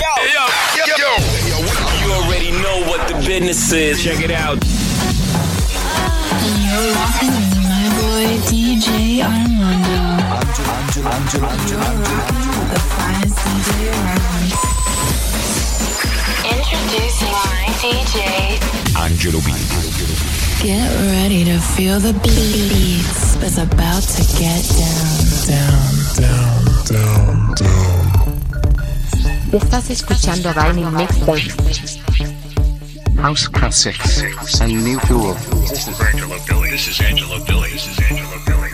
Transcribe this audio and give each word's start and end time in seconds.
yo, 0.00 0.44
yo, 0.76 0.84
yo. 0.96 1.12
You 2.00 2.12
already 2.12 2.50
know 2.50 2.84
what 2.88 3.06
the 3.08 3.14
business 3.26 3.72
is. 3.72 4.02
Check 4.02 4.20
it 4.20 4.30
out. 4.30 4.58
You're 6.64 6.92
rocking 6.94 7.34
with 7.36 7.56
my 7.68 7.86
boy 8.00 8.38
DJ 8.48 9.22
Armando. 9.22 10.00
Angelo, 10.40 10.70
Angelo, 10.72 11.10
Angelo, 11.10 11.46
Angelo. 11.46 11.84
The 12.72 12.80
finest 12.96 13.38
DJ 13.44 13.68
around. 13.92 14.50
Introducing 16.54 17.36
my 17.48 17.64
DJ. 17.80 18.18
Angelo 18.96 19.40
B. 19.40 19.48
Get 20.62 20.90
ready 21.12 21.44
to 21.44 21.58
feel 21.58 21.98
the 22.00 22.12
beats. 22.22 23.36
It's 23.42 23.58
about 23.58 24.02
to 24.02 24.22
get 24.38 24.62
down, 24.78 25.16
down, 25.48 25.94
Down, 26.16 26.64
down, 26.84 27.54
down. 27.54 28.09
Estás 29.52 29.90
escuchando 29.90 30.54
Vinyl 30.54 30.92
Mixtape. 30.92 31.52
House 33.20 33.48
classics 33.48 34.22
and 34.60 34.84
new 34.84 34.98
cool. 35.00 35.34
This 35.68 35.88
is 35.88 36.00
Angelo 36.00 36.36
Billy. 36.46 36.70
This 36.70 36.86
is 36.86 37.00
Angelo 37.00 37.44
Billy. 37.44 37.70
This 37.70 37.88
is 37.88 37.98
Angelo 37.98 38.38
Billy. 38.46 38.69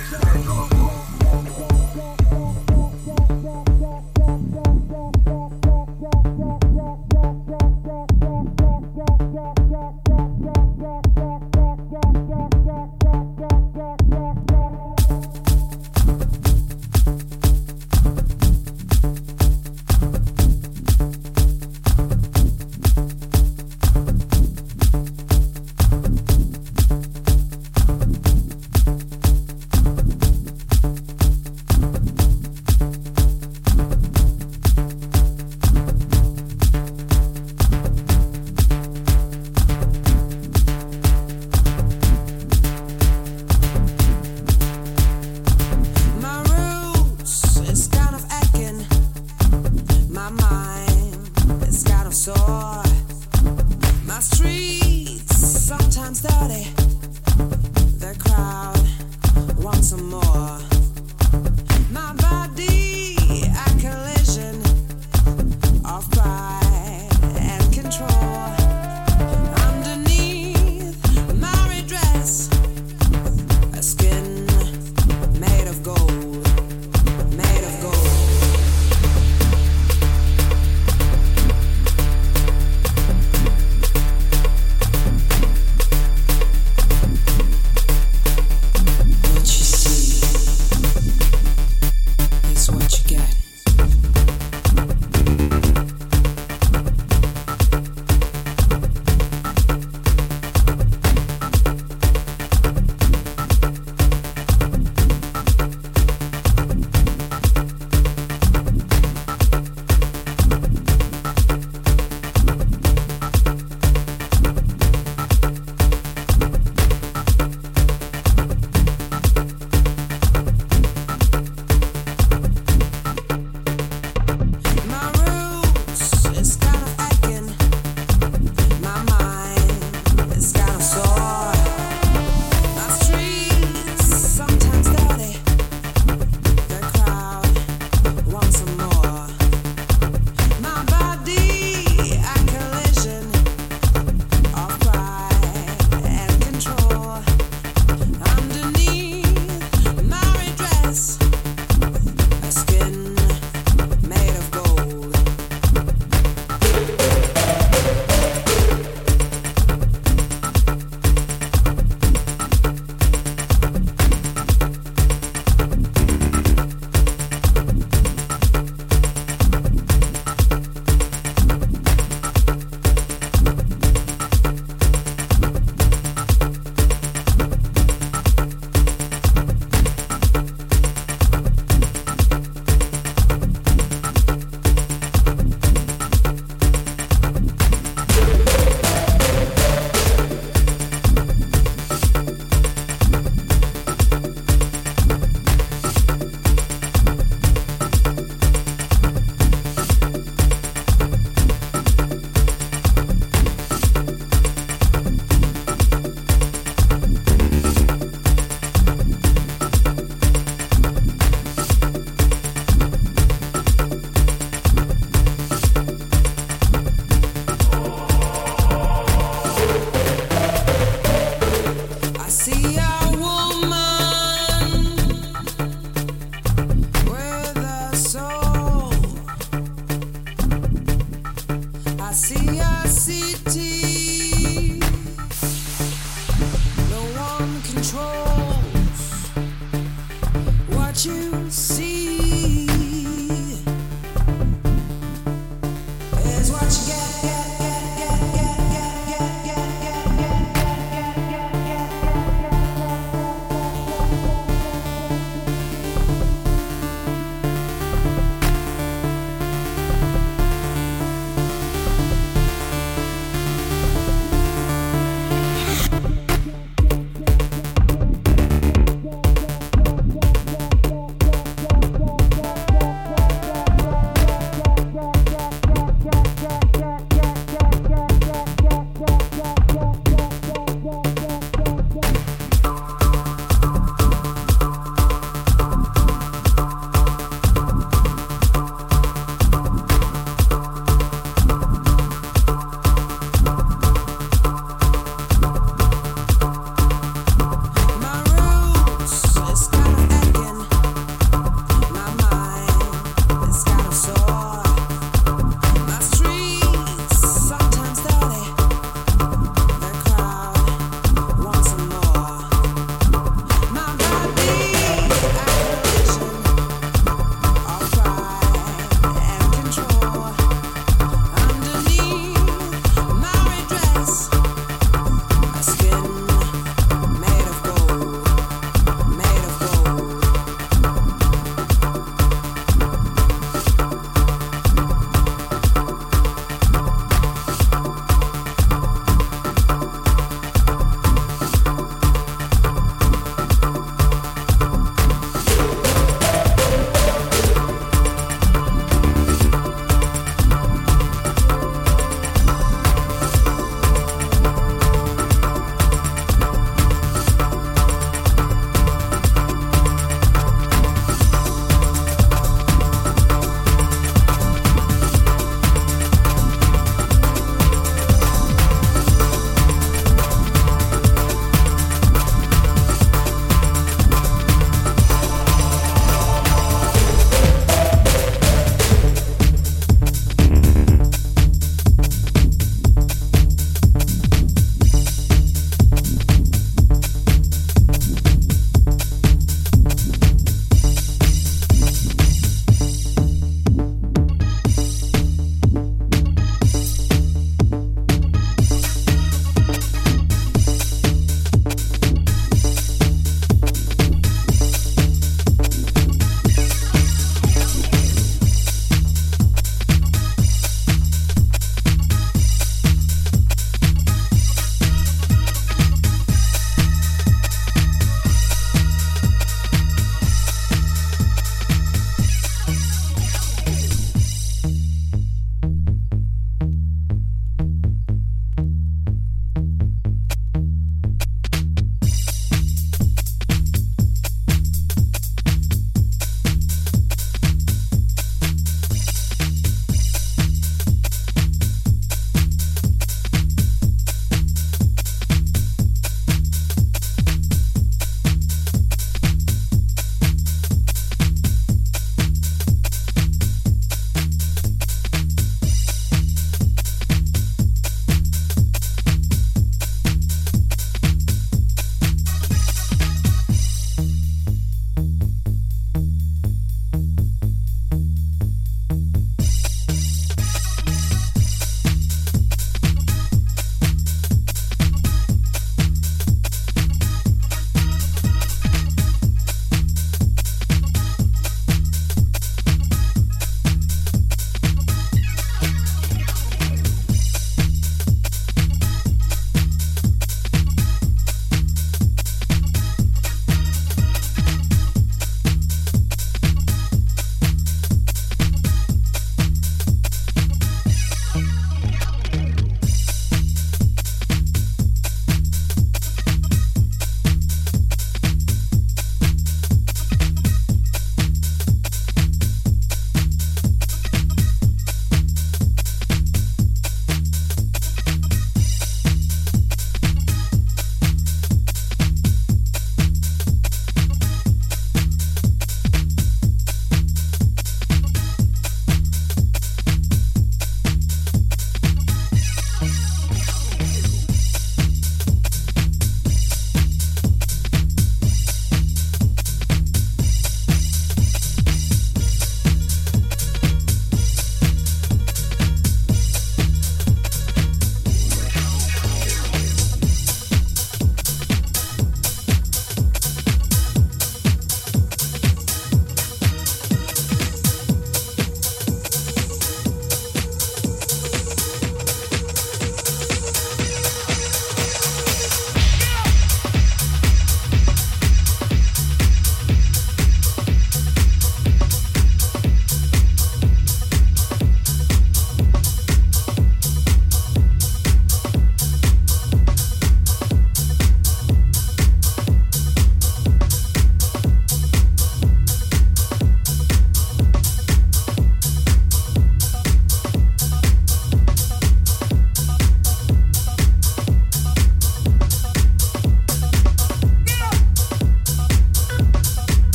I 232.08 232.12
see 232.12 232.61
a 232.61 232.87
city 232.87 233.95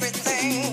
everything. 0.00 0.67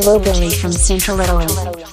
globally 0.00 0.50
from 0.52 0.72
Central 0.72 1.20
Italy. 1.20 1.89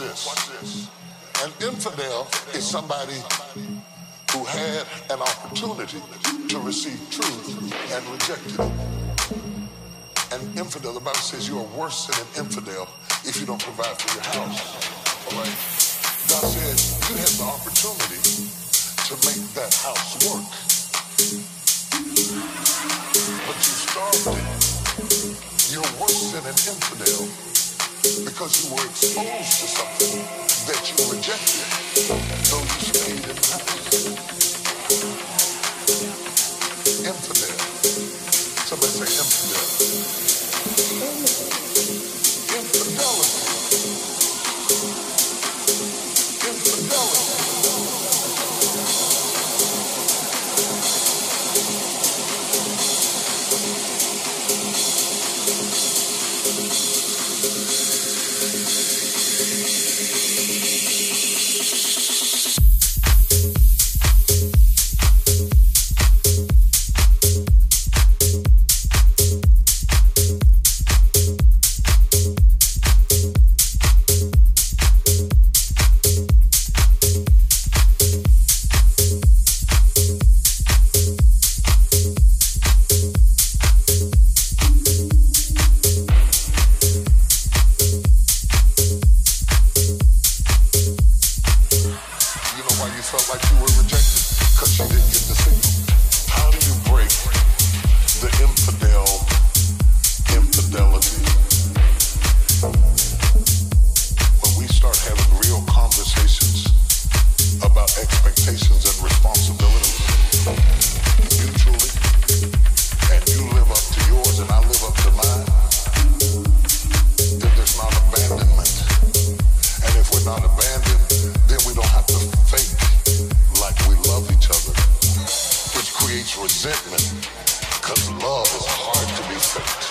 Watch 0.00 0.48
this. 0.48 0.90
An 1.44 1.52
infidel 1.62 2.26
is 2.52 2.66
somebody 2.66 3.14
who 4.32 4.42
had 4.42 4.84
an 5.08 5.22
opportunity 5.22 6.02
to 6.48 6.58
receive 6.58 6.98
truth 7.10 7.54
and 7.94 8.04
rejected 8.10 8.58
it. 8.58 8.72
An 10.34 10.58
infidel, 10.58 10.94
the 10.94 10.98
Bible 10.98 11.14
says 11.14 11.48
you 11.48 11.60
are 11.60 11.78
worse 11.78 12.08
than 12.08 12.18
an 12.18 12.44
infidel 12.44 12.88
if 13.22 13.38
you 13.38 13.46
don't 13.46 13.62
provide 13.62 13.94
for 14.02 14.10
your 14.18 14.24
house. 14.34 15.30
All 15.30 15.38
right? 15.38 15.54
God 16.26 16.42
said 16.42 16.74
you 17.06 17.14
had 17.14 17.30
the 17.38 17.46
opportunity 17.54 18.50
to 18.98 19.14
make 19.30 19.46
that 19.54 19.70
house 19.78 20.18
work, 20.26 20.42
but 23.46 23.56
you 23.62 23.74
starved 23.78 24.26
it. 24.26 25.70
You're 25.70 25.86
worse 26.02 26.32
than 26.32 26.42
an 26.42 26.58
infidel 26.66 27.53
because 28.04 28.64
you 28.64 28.74
were 28.74 28.84
exposed 28.84 29.60
to 29.60 29.66
something 29.66 30.20
that 30.68 30.82
you 30.92 30.96
rejected, 31.10 31.64
though 32.50 32.60
you 32.60 32.80
stayed 32.84 33.24
in 33.24 33.36
back. 33.48 33.64
Infidel. 37.00 37.56
Somebody 38.66 38.92
say 38.92 39.08
infidel. 39.08 39.64
resentment 126.44 127.30
because 127.80 128.10
love 128.22 128.46
is 128.46 128.66
hard 128.66 129.08
to 129.16 129.22
be 129.28 129.38
fake. 129.38 129.83